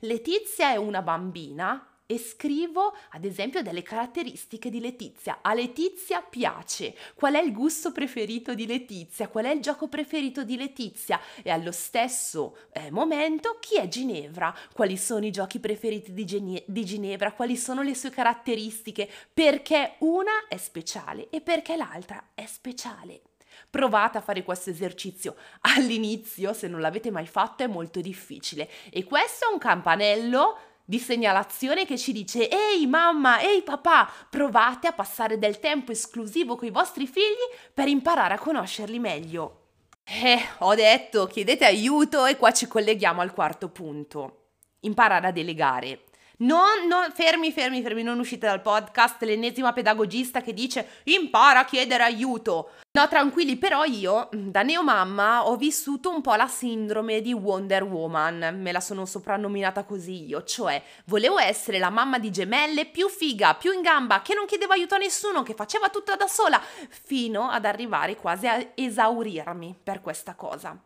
Letizia 0.00 0.72
è 0.72 0.76
una 0.76 1.00
bambina 1.00 1.97
e 2.10 2.18
scrivo 2.18 2.96
ad 3.10 3.26
esempio 3.26 3.60
delle 3.60 3.82
caratteristiche 3.82 4.70
di 4.70 4.80
Letizia. 4.80 5.40
A 5.42 5.52
Letizia 5.52 6.22
piace, 6.22 6.96
qual 7.14 7.34
è 7.34 7.42
il 7.42 7.52
gusto 7.52 7.92
preferito 7.92 8.54
di 8.54 8.66
Letizia, 8.66 9.28
qual 9.28 9.44
è 9.44 9.50
il 9.50 9.60
gioco 9.60 9.88
preferito 9.88 10.42
di 10.42 10.56
Letizia 10.56 11.20
e 11.42 11.50
allo 11.50 11.70
stesso 11.70 12.56
eh, 12.72 12.90
momento 12.90 13.58
chi 13.60 13.76
è 13.76 13.88
Ginevra, 13.88 14.56
quali 14.72 14.96
sono 14.96 15.26
i 15.26 15.30
giochi 15.30 15.60
preferiti 15.60 16.14
di, 16.14 16.24
Gene- 16.24 16.64
di 16.66 16.84
Ginevra, 16.86 17.32
quali 17.32 17.58
sono 17.58 17.82
le 17.82 17.94
sue 17.94 18.08
caratteristiche, 18.08 19.06
perché 19.34 19.96
una 19.98 20.46
è 20.48 20.56
speciale 20.56 21.28
e 21.28 21.42
perché 21.42 21.76
l'altra 21.76 22.30
è 22.34 22.46
speciale. 22.46 23.20
Provate 23.68 24.16
a 24.16 24.22
fare 24.22 24.44
questo 24.44 24.70
esercizio. 24.70 25.36
All'inizio, 25.76 26.54
se 26.54 26.68
non 26.68 26.80
l'avete 26.80 27.10
mai 27.10 27.26
fatto, 27.26 27.64
è 27.64 27.66
molto 27.66 28.00
difficile. 28.00 28.70
E 28.90 29.04
questo 29.04 29.46
è 29.46 29.52
un 29.52 29.58
campanello 29.58 30.67
di 30.88 30.98
segnalazione 30.98 31.84
che 31.84 31.98
ci 31.98 32.12
dice 32.12 32.48
ehi 32.48 32.86
mamma, 32.86 33.42
ehi 33.42 33.60
papà, 33.60 34.10
provate 34.30 34.86
a 34.86 34.94
passare 34.94 35.38
del 35.38 35.60
tempo 35.60 35.92
esclusivo 35.92 36.56
con 36.56 36.66
i 36.66 36.70
vostri 36.70 37.06
figli 37.06 37.44
per 37.74 37.88
imparare 37.88 38.32
a 38.32 38.38
conoscerli 38.38 38.98
meglio. 38.98 39.64
Eh, 40.02 40.40
ho 40.60 40.74
detto, 40.74 41.26
chiedete 41.26 41.66
aiuto 41.66 42.24
e 42.24 42.38
qua 42.38 42.52
ci 42.52 42.66
colleghiamo 42.66 43.20
al 43.20 43.34
quarto 43.34 43.68
punto. 43.68 44.44
Imparare 44.80 45.26
a 45.26 45.30
delegare. 45.30 46.04
Non, 46.40 46.86
non, 46.86 47.10
fermi, 47.10 47.50
fermi, 47.50 47.82
fermi, 47.82 48.04
non 48.04 48.20
uscite 48.20 48.46
dal 48.46 48.62
podcast, 48.62 49.20
l'ennesima 49.22 49.72
pedagogista 49.72 50.40
che 50.40 50.54
dice 50.54 51.00
impara 51.04 51.60
a 51.60 51.64
chiedere 51.64 52.04
aiuto. 52.04 52.70
No, 52.92 53.08
tranquilli, 53.08 53.56
però 53.56 53.82
io, 53.82 54.28
da 54.30 54.62
neomamma, 54.62 55.48
ho 55.48 55.56
vissuto 55.56 56.10
un 56.10 56.20
po' 56.20 56.36
la 56.36 56.46
sindrome 56.46 57.22
di 57.22 57.32
Wonder 57.32 57.82
Woman, 57.82 58.56
me 58.60 58.70
la 58.70 58.78
sono 58.78 59.04
soprannominata 59.04 59.82
così 59.82 60.26
io, 60.26 60.44
cioè 60.44 60.80
volevo 61.06 61.40
essere 61.40 61.80
la 61.80 61.90
mamma 61.90 62.20
di 62.20 62.30
gemelle 62.30 62.86
più 62.86 63.08
figa, 63.08 63.54
più 63.54 63.72
in 63.72 63.80
gamba, 63.80 64.22
che 64.22 64.34
non 64.34 64.46
chiedeva 64.46 64.74
aiuto 64.74 64.94
a 64.94 64.98
nessuno, 64.98 65.42
che 65.42 65.54
faceva 65.54 65.88
tutto 65.88 66.14
da 66.14 66.28
sola, 66.28 66.60
fino 66.88 67.48
ad 67.48 67.64
arrivare 67.64 68.14
quasi 68.14 68.46
a 68.46 68.64
esaurirmi 68.74 69.76
per 69.82 70.00
questa 70.00 70.34
cosa 70.36 70.80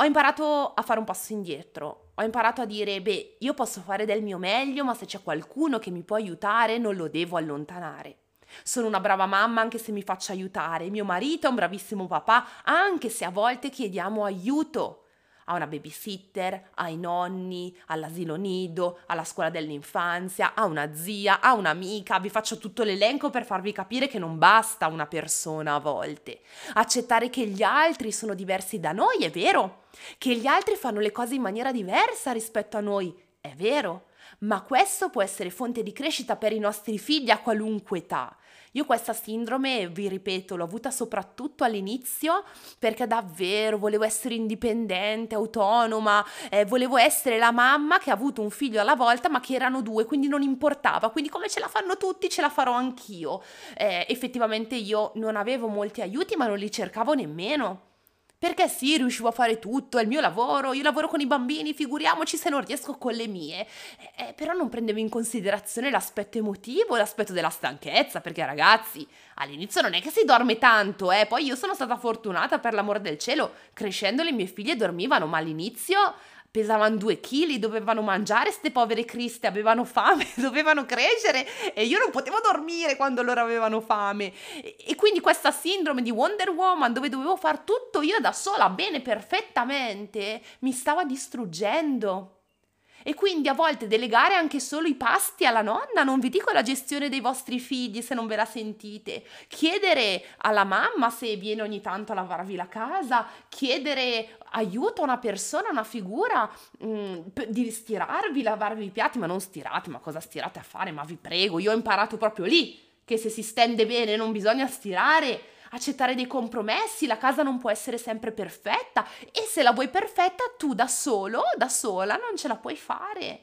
ho 0.00 0.04
imparato 0.04 0.74
a 0.74 0.82
fare 0.82 1.00
un 1.00 1.04
passo 1.04 1.32
indietro, 1.32 2.10
ho 2.14 2.22
imparato 2.22 2.60
a 2.60 2.64
dire, 2.64 3.02
beh, 3.02 3.38
io 3.40 3.52
posso 3.52 3.80
fare 3.80 4.04
del 4.04 4.22
mio 4.22 4.38
meglio, 4.38 4.84
ma 4.84 4.94
se 4.94 5.06
c'è 5.06 5.20
qualcuno 5.20 5.80
che 5.80 5.90
mi 5.90 6.04
può 6.04 6.14
aiutare 6.14 6.78
non 6.78 6.94
lo 6.94 7.08
devo 7.08 7.36
allontanare. 7.36 8.18
Sono 8.62 8.86
una 8.86 9.00
brava 9.00 9.26
mamma 9.26 9.60
anche 9.60 9.78
se 9.78 9.90
mi 9.90 10.02
faccio 10.02 10.30
aiutare, 10.30 10.88
mio 10.88 11.04
marito 11.04 11.46
è 11.48 11.50
un 11.50 11.56
bravissimo 11.56 12.06
papà 12.06 12.62
anche 12.62 13.08
se 13.08 13.24
a 13.24 13.30
volte 13.30 13.70
chiediamo 13.70 14.22
aiuto 14.22 15.02
a 15.46 15.54
una 15.54 15.66
babysitter, 15.66 16.70
ai 16.74 16.96
nonni, 16.96 17.76
all'asilo 17.86 18.36
nido, 18.36 19.00
alla 19.06 19.24
scuola 19.24 19.50
dell'infanzia, 19.50 20.52
a 20.54 20.64
una 20.64 20.94
zia, 20.94 21.40
a 21.40 21.54
un'amica. 21.54 22.20
Vi 22.20 22.28
faccio 22.28 22.58
tutto 22.58 22.82
l'elenco 22.84 23.30
per 23.30 23.44
farvi 23.44 23.72
capire 23.72 24.08
che 24.08 24.18
non 24.18 24.38
basta 24.38 24.86
una 24.86 25.06
persona 25.06 25.74
a 25.74 25.80
volte. 25.80 26.42
Accettare 26.74 27.30
che 27.30 27.46
gli 27.46 27.62
altri 27.62 28.12
sono 28.12 28.34
diversi 28.34 28.78
da 28.78 28.92
noi, 28.92 29.24
è 29.24 29.30
vero. 29.30 29.77
Che 30.16 30.34
gli 30.36 30.46
altri 30.46 30.76
fanno 30.76 31.00
le 31.00 31.12
cose 31.12 31.34
in 31.34 31.42
maniera 31.42 31.72
diversa 31.72 32.32
rispetto 32.32 32.76
a 32.76 32.80
noi, 32.80 33.14
è 33.40 33.54
vero. 33.54 34.06
Ma 34.40 34.62
questo 34.62 35.08
può 35.08 35.22
essere 35.22 35.50
fonte 35.50 35.82
di 35.82 35.92
crescita 35.92 36.36
per 36.36 36.52
i 36.52 36.58
nostri 36.58 36.98
figli 36.98 37.30
a 37.30 37.40
qualunque 37.40 37.98
età. 37.98 38.36
Io 38.72 38.84
questa 38.84 39.14
sindrome, 39.14 39.88
vi 39.88 40.08
ripeto, 40.08 40.54
l'ho 40.54 40.64
avuta 40.64 40.90
soprattutto 40.90 41.64
all'inizio 41.64 42.44
perché 42.78 43.06
davvero 43.06 43.78
volevo 43.78 44.04
essere 44.04 44.34
indipendente, 44.34 45.34
autonoma, 45.34 46.24
eh, 46.50 46.66
volevo 46.66 46.98
essere 46.98 47.38
la 47.38 47.50
mamma 47.50 47.98
che 47.98 48.10
ha 48.10 48.14
avuto 48.14 48.42
un 48.42 48.50
figlio 48.50 48.80
alla 48.80 48.94
volta 48.94 49.30
ma 49.30 49.40
che 49.40 49.54
erano 49.54 49.80
due, 49.80 50.04
quindi 50.04 50.28
non 50.28 50.42
importava, 50.42 51.10
quindi 51.10 51.30
come 51.30 51.48
ce 51.48 51.60
la 51.60 51.68
fanno 51.68 51.96
tutti 51.96 52.28
ce 52.28 52.42
la 52.42 52.50
farò 52.50 52.74
anch'io. 52.74 53.42
Eh, 53.76 54.04
effettivamente 54.08 54.74
io 54.74 55.12
non 55.14 55.36
avevo 55.36 55.68
molti 55.68 56.02
aiuti 56.02 56.36
ma 56.36 56.46
non 56.46 56.58
li 56.58 56.70
cercavo 56.70 57.14
nemmeno. 57.14 57.86
Perché 58.40 58.68
sì, 58.68 58.96
riuscivo 58.96 59.26
a 59.26 59.32
fare 59.32 59.58
tutto, 59.58 59.98
è 59.98 60.02
il 60.02 60.06
mio 60.06 60.20
lavoro, 60.20 60.72
io 60.72 60.84
lavoro 60.84 61.08
con 61.08 61.18
i 61.20 61.26
bambini, 61.26 61.74
figuriamoci 61.74 62.36
se 62.36 62.48
non 62.48 62.64
riesco 62.64 62.96
con 62.96 63.12
le 63.12 63.26
mie. 63.26 63.66
Eh, 64.16 64.32
però 64.32 64.52
non 64.52 64.68
prendevo 64.68 65.00
in 65.00 65.08
considerazione 65.08 65.90
l'aspetto 65.90 66.38
emotivo, 66.38 66.94
l'aspetto 66.94 67.32
della 67.32 67.50
stanchezza, 67.50 68.20
perché 68.20 68.46
ragazzi, 68.46 69.04
all'inizio 69.34 69.80
non 69.80 69.94
è 69.94 70.00
che 70.00 70.10
si 70.10 70.24
dorme 70.24 70.56
tanto, 70.56 71.10
eh. 71.10 71.26
Poi 71.26 71.46
io 71.46 71.56
sono 71.56 71.74
stata 71.74 71.96
fortunata, 71.96 72.60
per 72.60 72.74
l'amor 72.74 73.00
del 73.00 73.18
cielo, 73.18 73.54
crescendo 73.72 74.22
le 74.22 74.30
mie 74.30 74.46
figlie 74.46 74.76
dormivano, 74.76 75.26
ma 75.26 75.38
all'inizio 75.38 76.14
pesavano 76.50 76.96
due 76.96 77.20
chili, 77.20 77.58
dovevano 77.58 78.02
mangiare, 78.02 78.50
ste 78.50 78.70
povere 78.70 79.04
criste 79.04 79.46
avevano 79.46 79.84
fame, 79.84 80.26
dovevano 80.36 80.86
crescere 80.86 81.46
e 81.74 81.84
io 81.84 81.98
non 81.98 82.10
potevo 82.10 82.38
dormire 82.42 82.96
quando 82.96 83.22
loro 83.22 83.40
avevano 83.40 83.80
fame. 83.80 84.32
E, 84.62 84.76
e 84.86 84.94
quindi 84.94 85.20
questa 85.20 85.50
sindrome 85.50 86.02
di 86.02 86.10
Wonder 86.10 86.50
Woman 86.50 86.92
dove 86.92 87.08
dovevo 87.08 87.36
fare 87.36 87.62
tutto 87.64 88.02
io 88.02 88.18
da 88.20 88.32
sola, 88.32 88.68
bene, 88.70 89.00
perfettamente, 89.00 90.42
mi 90.60 90.72
stava 90.72 91.04
distruggendo. 91.04 92.37
E 93.08 93.14
quindi 93.14 93.48
a 93.48 93.54
volte 93.54 93.86
delegare 93.86 94.34
anche 94.34 94.60
solo 94.60 94.86
i 94.86 94.94
pasti 94.94 95.46
alla 95.46 95.62
nonna, 95.62 96.02
non 96.04 96.20
vi 96.20 96.28
dico 96.28 96.52
la 96.52 96.60
gestione 96.60 97.08
dei 97.08 97.20
vostri 97.20 97.58
figli 97.58 98.02
se 98.02 98.12
non 98.12 98.26
ve 98.26 98.36
la 98.36 98.44
sentite, 98.44 99.24
chiedere 99.48 100.22
alla 100.36 100.64
mamma 100.64 101.08
se 101.08 101.36
viene 101.36 101.62
ogni 101.62 101.80
tanto 101.80 102.12
a 102.12 102.16
lavarvi 102.16 102.54
la 102.54 102.68
casa, 102.68 103.26
chiedere 103.48 104.36
aiuto 104.50 105.00
a 105.00 105.04
una 105.04 105.16
persona, 105.16 105.70
una 105.70 105.84
figura, 105.84 106.50
mh, 106.80 106.86
mm, 106.86 107.20
di 107.46 107.70
stirarvi, 107.70 108.42
lavarvi 108.42 108.84
i 108.84 108.90
piatti, 108.90 109.16
ma 109.16 109.24
non 109.24 109.40
stirate, 109.40 109.88
ma 109.88 110.00
cosa 110.00 110.20
stirate 110.20 110.58
a 110.58 110.62
fare? 110.62 110.90
Ma 110.90 111.02
vi 111.04 111.16
prego, 111.16 111.58
io 111.58 111.72
ho 111.72 111.74
imparato 111.74 112.18
proprio 112.18 112.44
lì 112.44 112.78
che 113.06 113.16
se 113.16 113.30
si 113.30 113.42
stende 113.42 113.86
bene 113.86 114.16
non 114.16 114.32
bisogna 114.32 114.66
stirare 114.66 115.56
accettare 115.70 116.14
dei 116.14 116.26
compromessi, 116.26 117.06
la 117.06 117.18
casa 117.18 117.42
non 117.42 117.58
può 117.58 117.70
essere 117.70 117.98
sempre 117.98 118.32
perfetta 118.32 119.06
e 119.32 119.42
se 119.42 119.62
la 119.62 119.72
vuoi 119.72 119.88
perfetta 119.88 120.44
tu 120.56 120.74
da 120.74 120.86
solo, 120.86 121.42
da 121.56 121.68
sola, 121.68 122.16
non 122.16 122.36
ce 122.36 122.48
la 122.48 122.56
puoi 122.56 122.76
fare. 122.76 123.42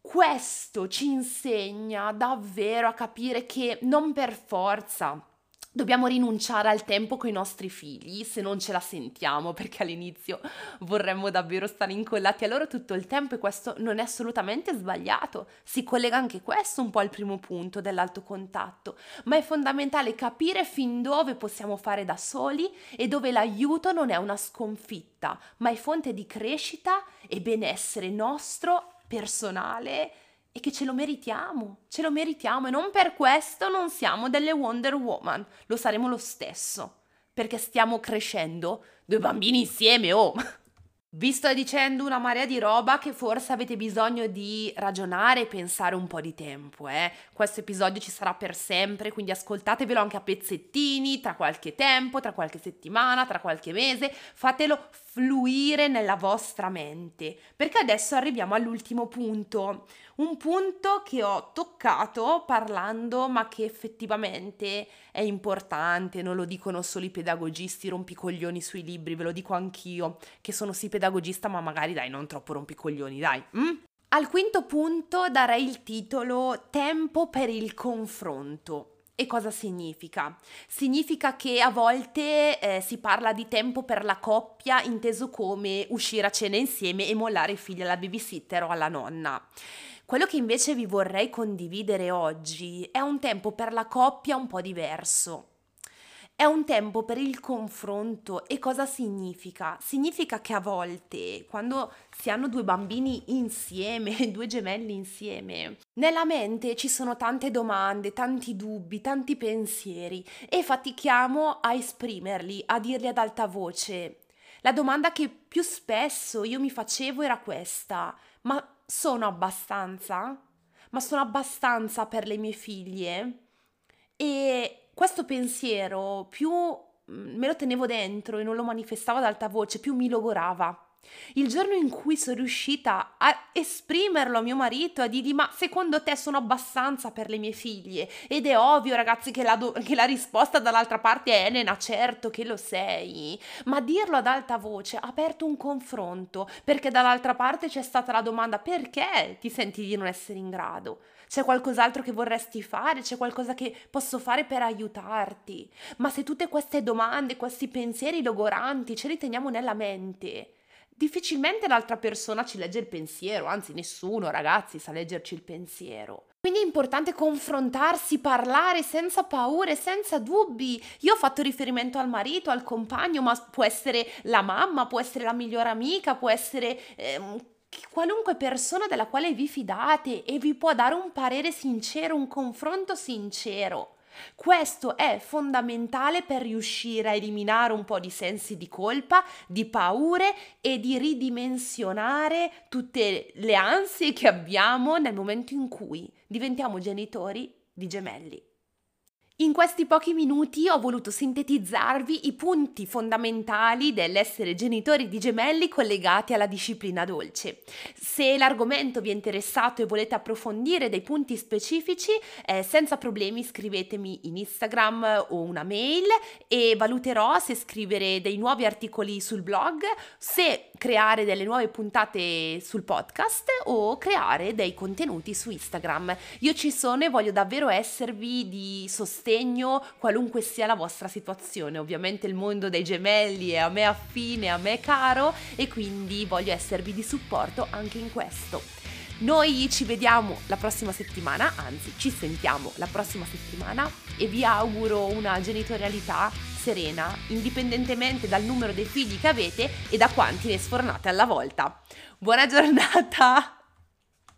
Questo 0.00 0.88
ci 0.88 1.06
insegna 1.06 2.12
davvero 2.12 2.88
a 2.88 2.94
capire 2.94 3.44
che 3.44 3.78
non 3.82 4.12
per 4.12 4.32
forza 4.32 5.24
Dobbiamo 5.72 6.08
rinunciare 6.08 6.68
al 6.68 6.84
tempo 6.84 7.16
con 7.16 7.28
i 7.28 7.32
nostri 7.32 7.70
figli 7.70 8.24
se 8.24 8.40
non 8.40 8.58
ce 8.58 8.72
la 8.72 8.80
sentiamo, 8.80 9.52
perché 9.54 9.84
all'inizio 9.84 10.40
vorremmo 10.80 11.30
davvero 11.30 11.68
stare 11.68 11.92
incollati 11.92 12.42
a 12.42 12.48
loro 12.48 12.66
tutto 12.66 12.94
il 12.94 13.06
tempo 13.06 13.36
e 13.36 13.38
questo 13.38 13.74
non 13.78 14.00
è 14.00 14.02
assolutamente 14.02 14.74
sbagliato. 14.74 15.46
Si 15.62 15.84
collega 15.84 16.16
anche 16.16 16.42
questo 16.42 16.82
un 16.82 16.90
po' 16.90 16.98
al 16.98 17.08
primo 17.08 17.38
punto 17.38 17.80
dell'alto 17.80 18.24
contatto, 18.24 18.96
ma 19.26 19.36
è 19.36 19.42
fondamentale 19.42 20.16
capire 20.16 20.64
fin 20.64 21.02
dove 21.02 21.36
possiamo 21.36 21.76
fare 21.76 22.04
da 22.04 22.16
soli 22.16 22.68
e 22.96 23.06
dove 23.06 23.30
l'aiuto 23.30 23.92
non 23.92 24.10
è 24.10 24.16
una 24.16 24.36
sconfitta, 24.36 25.38
ma 25.58 25.70
è 25.70 25.76
fonte 25.76 26.12
di 26.12 26.26
crescita 26.26 27.04
e 27.28 27.40
benessere 27.40 28.10
nostro 28.10 28.94
personale 29.06 30.12
e 30.52 30.60
che 30.60 30.72
ce 30.72 30.84
lo 30.84 30.92
meritiamo, 30.92 31.82
ce 31.88 32.02
lo 32.02 32.10
meritiamo 32.10 32.66
e 32.66 32.70
non 32.70 32.90
per 32.90 33.14
questo 33.14 33.68
non 33.68 33.88
siamo 33.88 34.28
delle 34.28 34.52
Wonder 34.52 34.94
Woman, 34.94 35.46
lo 35.66 35.76
saremo 35.76 36.08
lo 36.08 36.18
stesso, 36.18 37.02
perché 37.32 37.58
stiamo 37.58 38.00
crescendo 38.00 38.84
due 39.04 39.18
bambini 39.18 39.60
insieme, 39.60 40.12
oh! 40.12 40.34
Vi 41.12 41.32
sto 41.32 41.52
dicendo 41.52 42.04
una 42.04 42.18
marea 42.18 42.46
di 42.46 42.60
roba 42.60 42.98
che 42.98 43.12
forse 43.12 43.52
avete 43.52 43.76
bisogno 43.76 44.28
di 44.28 44.72
ragionare 44.76 45.40
e 45.40 45.46
pensare 45.46 45.96
un 45.96 46.06
po' 46.06 46.20
di 46.20 46.34
tempo, 46.34 46.86
eh. 46.86 47.10
Questo 47.32 47.58
episodio 47.58 48.00
ci 48.00 48.12
sarà 48.12 48.32
per 48.34 48.54
sempre, 48.54 49.10
quindi 49.10 49.32
ascoltatevelo 49.32 49.98
anche 49.98 50.16
a 50.16 50.20
pezzettini, 50.20 51.18
tra 51.18 51.34
qualche 51.34 51.74
tempo, 51.74 52.20
tra 52.20 52.30
qualche 52.30 52.60
settimana, 52.60 53.26
tra 53.26 53.40
qualche 53.40 53.72
mese, 53.72 54.12
fatelo 54.12 54.78
fluire 55.12 55.88
nella 55.88 56.14
vostra 56.14 56.68
mente, 56.68 57.36
perché 57.56 57.78
adesso 57.78 58.14
arriviamo 58.14 58.54
all'ultimo 58.54 59.08
punto, 59.08 59.88
un 60.16 60.36
punto 60.36 61.02
che 61.04 61.24
ho 61.24 61.50
toccato 61.52 62.44
parlando, 62.46 63.28
ma 63.28 63.48
che 63.48 63.64
effettivamente 63.64 64.86
è 65.10 65.20
importante, 65.20 66.22
non 66.22 66.36
lo 66.36 66.44
dicono 66.44 66.80
solo 66.82 67.06
i 67.06 67.10
pedagogisti 67.10 67.88
rompicoglioni 67.88 68.62
sui 68.62 68.84
libri, 68.84 69.16
ve 69.16 69.24
lo 69.24 69.32
dico 69.32 69.52
anch'io, 69.52 70.18
che 70.40 70.52
sono 70.52 70.72
sì 70.72 70.88
pedagogista, 70.88 71.48
ma 71.48 71.60
magari 71.60 71.92
dai, 71.92 72.08
non 72.08 72.28
troppo 72.28 72.52
rompicoglioni, 72.52 73.18
dai. 73.18 73.42
Mm? 73.56 73.76
Al 74.10 74.28
quinto 74.28 74.64
punto 74.64 75.28
darei 75.28 75.64
il 75.64 75.82
titolo 75.82 76.68
Tempo 76.70 77.28
per 77.28 77.48
il 77.48 77.74
confronto. 77.74 78.99
E 79.20 79.26
cosa 79.26 79.50
significa? 79.50 80.34
Significa 80.66 81.36
che 81.36 81.60
a 81.60 81.68
volte 81.68 82.58
eh, 82.58 82.80
si 82.80 82.96
parla 82.96 83.34
di 83.34 83.48
tempo 83.48 83.82
per 83.82 84.02
la 84.02 84.16
coppia 84.16 84.80
inteso 84.80 85.28
come 85.28 85.84
uscire 85.90 86.26
a 86.26 86.30
cena 86.30 86.56
insieme 86.56 87.06
e 87.06 87.14
mollare 87.14 87.52
i 87.52 87.58
figli 87.58 87.82
alla 87.82 87.98
babysitter 87.98 88.62
o 88.62 88.68
alla 88.68 88.88
nonna. 88.88 89.38
Quello 90.06 90.24
che 90.24 90.38
invece 90.38 90.74
vi 90.74 90.86
vorrei 90.86 91.28
condividere 91.28 92.10
oggi 92.10 92.88
è 92.90 93.00
un 93.00 93.18
tempo 93.18 93.52
per 93.52 93.74
la 93.74 93.84
coppia 93.84 94.36
un 94.36 94.46
po' 94.46 94.62
diverso. 94.62 95.48
È 96.40 96.46
un 96.46 96.64
tempo 96.64 97.02
per 97.02 97.18
il 97.18 97.38
confronto 97.38 98.46
e 98.48 98.58
cosa 98.58 98.86
significa? 98.86 99.76
Significa 99.78 100.40
che 100.40 100.54
a 100.54 100.60
volte, 100.60 101.44
quando 101.44 101.92
si 102.16 102.30
hanno 102.30 102.48
due 102.48 102.64
bambini 102.64 103.24
insieme, 103.36 104.16
due 104.32 104.46
gemelli 104.46 104.94
insieme, 104.94 105.76
nella 105.98 106.24
mente 106.24 106.76
ci 106.76 106.88
sono 106.88 107.14
tante 107.18 107.50
domande, 107.50 108.14
tanti 108.14 108.56
dubbi, 108.56 109.02
tanti 109.02 109.36
pensieri 109.36 110.24
e 110.48 110.62
fatichiamo 110.62 111.60
a 111.60 111.74
esprimerli, 111.74 112.62
a 112.64 112.80
dirli 112.80 113.08
ad 113.08 113.18
alta 113.18 113.46
voce. 113.46 114.20
La 114.62 114.72
domanda 114.72 115.12
che 115.12 115.28
più 115.28 115.60
spesso 115.60 116.42
io 116.44 116.58
mi 116.58 116.70
facevo 116.70 117.20
era 117.20 117.36
questa, 117.36 118.16
ma 118.44 118.66
sono 118.86 119.26
abbastanza? 119.26 120.40
Ma 120.88 121.00
sono 121.00 121.20
abbastanza 121.20 122.06
per 122.06 122.26
le 122.26 122.38
mie 122.38 122.52
figlie? 122.52 123.40
E 124.16 124.79
questo 125.00 125.24
pensiero 125.24 126.26
più 126.28 126.50
mm, 126.50 127.38
me 127.38 127.46
lo 127.46 127.56
tenevo 127.56 127.86
dentro 127.86 128.36
e 128.36 128.42
non 128.42 128.54
lo 128.54 128.62
manifestavo 128.62 129.16
ad 129.16 129.24
alta 129.24 129.48
voce, 129.48 129.80
più 129.80 129.94
mi 129.94 130.10
logorava. 130.10 130.89
Il 131.34 131.46
giorno 131.46 131.74
in 131.74 131.88
cui 131.88 132.16
sono 132.16 132.36
riuscita 132.36 133.14
a 133.16 133.50
esprimerlo 133.52 134.38
a 134.38 134.42
mio 134.42 134.56
marito, 134.56 135.00
a 135.00 135.06
dirgli 135.06 135.32
ma 135.32 135.48
secondo 135.54 136.02
te 136.02 136.16
sono 136.16 136.36
abbastanza 136.36 137.12
per 137.12 137.28
le 137.28 137.38
mie 137.38 137.52
figlie? 137.52 138.08
Ed 138.26 138.46
è 138.46 138.58
ovvio 138.58 138.96
ragazzi 138.96 139.30
che 139.30 139.44
la, 139.44 139.56
do- 139.56 139.72
che 139.72 139.94
la 139.94 140.04
risposta 140.04 140.58
dall'altra 140.58 140.98
parte 140.98 141.32
è 141.32 141.46
Elena, 141.46 141.78
certo 141.78 142.30
che 142.30 142.44
lo 142.44 142.56
sei, 142.56 143.40
ma 143.66 143.80
dirlo 143.80 144.16
ad 144.16 144.26
alta 144.26 144.58
voce 144.58 144.96
ha 144.96 145.06
aperto 145.06 145.46
un 145.46 145.56
confronto, 145.56 146.48
perché 146.64 146.90
dall'altra 146.90 147.34
parte 147.34 147.68
c'è 147.68 147.82
stata 147.82 148.10
la 148.12 148.22
domanda 148.22 148.58
perché 148.58 149.36
ti 149.40 149.50
senti 149.50 149.84
di 149.84 149.96
non 149.96 150.06
essere 150.06 150.38
in 150.38 150.50
grado? 150.50 151.00
C'è 151.28 151.44
qualcos'altro 151.44 152.02
che 152.02 152.10
vorresti 152.10 152.60
fare? 152.60 153.02
C'è 153.02 153.16
qualcosa 153.16 153.54
che 153.54 153.72
posso 153.88 154.18
fare 154.18 154.44
per 154.44 154.62
aiutarti? 154.62 155.70
Ma 155.98 156.10
se 156.10 156.24
tutte 156.24 156.48
queste 156.48 156.82
domande, 156.82 157.36
questi 157.36 157.68
pensieri 157.68 158.20
logoranti 158.20 158.96
ce 158.96 159.06
li 159.06 159.16
teniamo 159.16 159.48
nella 159.48 159.74
mente, 159.74 160.54
difficilmente 161.00 161.66
l'altra 161.66 161.96
persona 161.96 162.44
ci 162.44 162.58
legge 162.58 162.78
il 162.78 162.86
pensiero, 162.86 163.46
anzi 163.46 163.72
nessuno 163.72 164.30
ragazzi 164.30 164.78
sa 164.78 164.92
leggerci 164.92 165.32
il 165.32 165.40
pensiero. 165.40 166.26
Quindi 166.38 166.58
è 166.58 166.62
importante 166.62 167.14
confrontarsi, 167.14 168.18
parlare 168.18 168.82
senza 168.82 169.22
paure, 169.24 169.76
senza 169.76 170.18
dubbi. 170.18 170.82
Io 171.00 171.14
ho 171.14 171.16
fatto 171.16 171.40
riferimento 171.40 171.96
al 171.96 172.08
marito, 172.10 172.50
al 172.50 172.62
compagno, 172.62 173.22
ma 173.22 173.34
può 173.50 173.64
essere 173.64 174.06
la 174.24 174.42
mamma, 174.42 174.86
può 174.86 175.00
essere 175.00 175.24
la 175.24 175.32
migliore 175.32 175.70
amica, 175.70 176.16
può 176.16 176.28
essere 176.28 176.78
eh, 176.96 177.18
qualunque 177.90 178.36
persona 178.36 178.86
della 178.86 179.06
quale 179.06 179.32
vi 179.32 179.48
fidate 179.48 180.24
e 180.24 180.38
vi 180.38 180.54
può 180.54 180.74
dare 180.74 180.94
un 180.94 181.12
parere 181.12 181.50
sincero, 181.50 182.14
un 182.14 182.28
confronto 182.28 182.94
sincero. 182.94 183.94
Questo 184.34 184.96
è 184.96 185.18
fondamentale 185.18 186.22
per 186.22 186.42
riuscire 186.42 187.10
a 187.10 187.14
eliminare 187.14 187.72
un 187.72 187.84
po' 187.84 187.98
di 187.98 188.10
sensi 188.10 188.56
di 188.56 188.68
colpa, 188.68 189.24
di 189.46 189.64
paure 189.66 190.34
e 190.60 190.78
di 190.78 190.98
ridimensionare 190.98 192.50
tutte 192.68 193.30
le 193.34 193.54
ansie 193.54 194.12
che 194.12 194.28
abbiamo 194.28 194.96
nel 194.98 195.14
momento 195.14 195.54
in 195.54 195.68
cui 195.68 196.10
diventiamo 196.26 196.78
genitori 196.78 197.54
di 197.72 197.86
gemelli. 197.86 198.49
In 199.40 199.54
questi 199.54 199.86
pochi 199.86 200.12
minuti 200.12 200.68
ho 200.68 200.78
voluto 200.78 201.10
sintetizzarvi 201.10 202.26
i 202.26 202.34
punti 202.34 202.84
fondamentali 202.84 203.94
dell'essere 203.94 204.54
genitori 204.54 205.08
di 205.08 205.18
gemelli 205.18 205.66
collegati 205.66 206.34
alla 206.34 206.46
disciplina 206.46 207.06
dolce. 207.06 207.62
Se 207.94 208.36
l'argomento 208.36 209.00
vi 209.00 209.08
è 209.08 209.14
interessato 209.14 209.80
e 209.80 209.86
volete 209.86 210.14
approfondire 210.14 210.90
dei 210.90 211.00
punti 211.00 211.38
specifici, 211.38 212.10
eh, 212.44 212.62
senza 212.62 212.98
problemi 212.98 213.42
scrivetemi 213.42 214.20
in 214.24 214.36
Instagram 214.36 215.28
o 215.30 215.40
una 215.40 215.62
mail 215.62 216.04
e 216.46 216.74
valuterò 216.76 217.38
se 217.38 217.54
scrivere 217.54 218.20
dei 218.20 218.36
nuovi 218.36 218.66
articoli 218.66 219.22
sul 219.22 219.40
blog, 219.40 219.80
se 220.18 220.68
creare 220.76 221.24
delle 221.24 221.44
nuove 221.44 221.68
puntate 221.68 222.60
sul 222.60 222.82
podcast 222.82 223.48
o 223.64 223.96
creare 223.96 224.54
dei 224.54 224.74
contenuti 224.74 225.32
su 225.32 225.50
Instagram. 225.50 226.14
Io 226.40 226.52
ci 226.52 226.70
sono 226.70 227.04
e 227.04 227.08
voglio 227.08 227.32
davvero 227.32 227.70
esservi 227.70 228.46
di 228.46 228.86
sostegno 228.86 229.28
sostegno 229.30 229.82
qualunque 229.98 230.40
sia 230.40 230.66
la 230.66 230.74
vostra 230.74 231.06
situazione. 231.06 231.78
Ovviamente 231.78 232.26
il 232.26 232.34
mondo 232.34 232.68
dei 232.68 232.82
gemelli 232.82 233.50
è 233.50 233.58
a 233.58 233.68
me 233.68 233.84
affine, 233.84 234.48
a 234.48 234.56
me 234.56 234.80
caro 234.80 235.32
e 235.54 235.68
quindi 235.68 236.24
voglio 236.24 236.52
esservi 236.52 236.92
di 236.92 237.02
supporto 237.02 237.68
anche 237.70 237.98
in 237.98 238.12
questo. 238.12 238.60
Noi 239.18 239.68
ci 239.70 239.84
vediamo 239.84 240.38
la 240.46 240.56
prossima 240.56 240.92
settimana, 240.92 241.52
anzi 241.56 241.92
ci 241.98 242.10
sentiamo 242.10 242.72
la 242.76 242.88
prossima 242.90 243.26
settimana 243.26 243.88
e 244.16 244.26
vi 244.26 244.44
auguro 244.44 245.06
una 245.06 245.38
genitorialità 245.40 246.32
serena, 246.58 247.14
indipendentemente 247.28 248.28
dal 248.28 248.42
numero 248.42 248.72
dei 248.72 248.86
figli 248.86 249.20
che 249.20 249.28
avete 249.28 249.70
e 249.90 249.96
da 249.98 250.08
quanti 250.08 250.48
ne 250.48 250.58
sfornate 250.58 251.10
alla 251.10 251.26
volta. 251.26 251.80
Buona 252.18 252.46
giornata! 252.46 253.59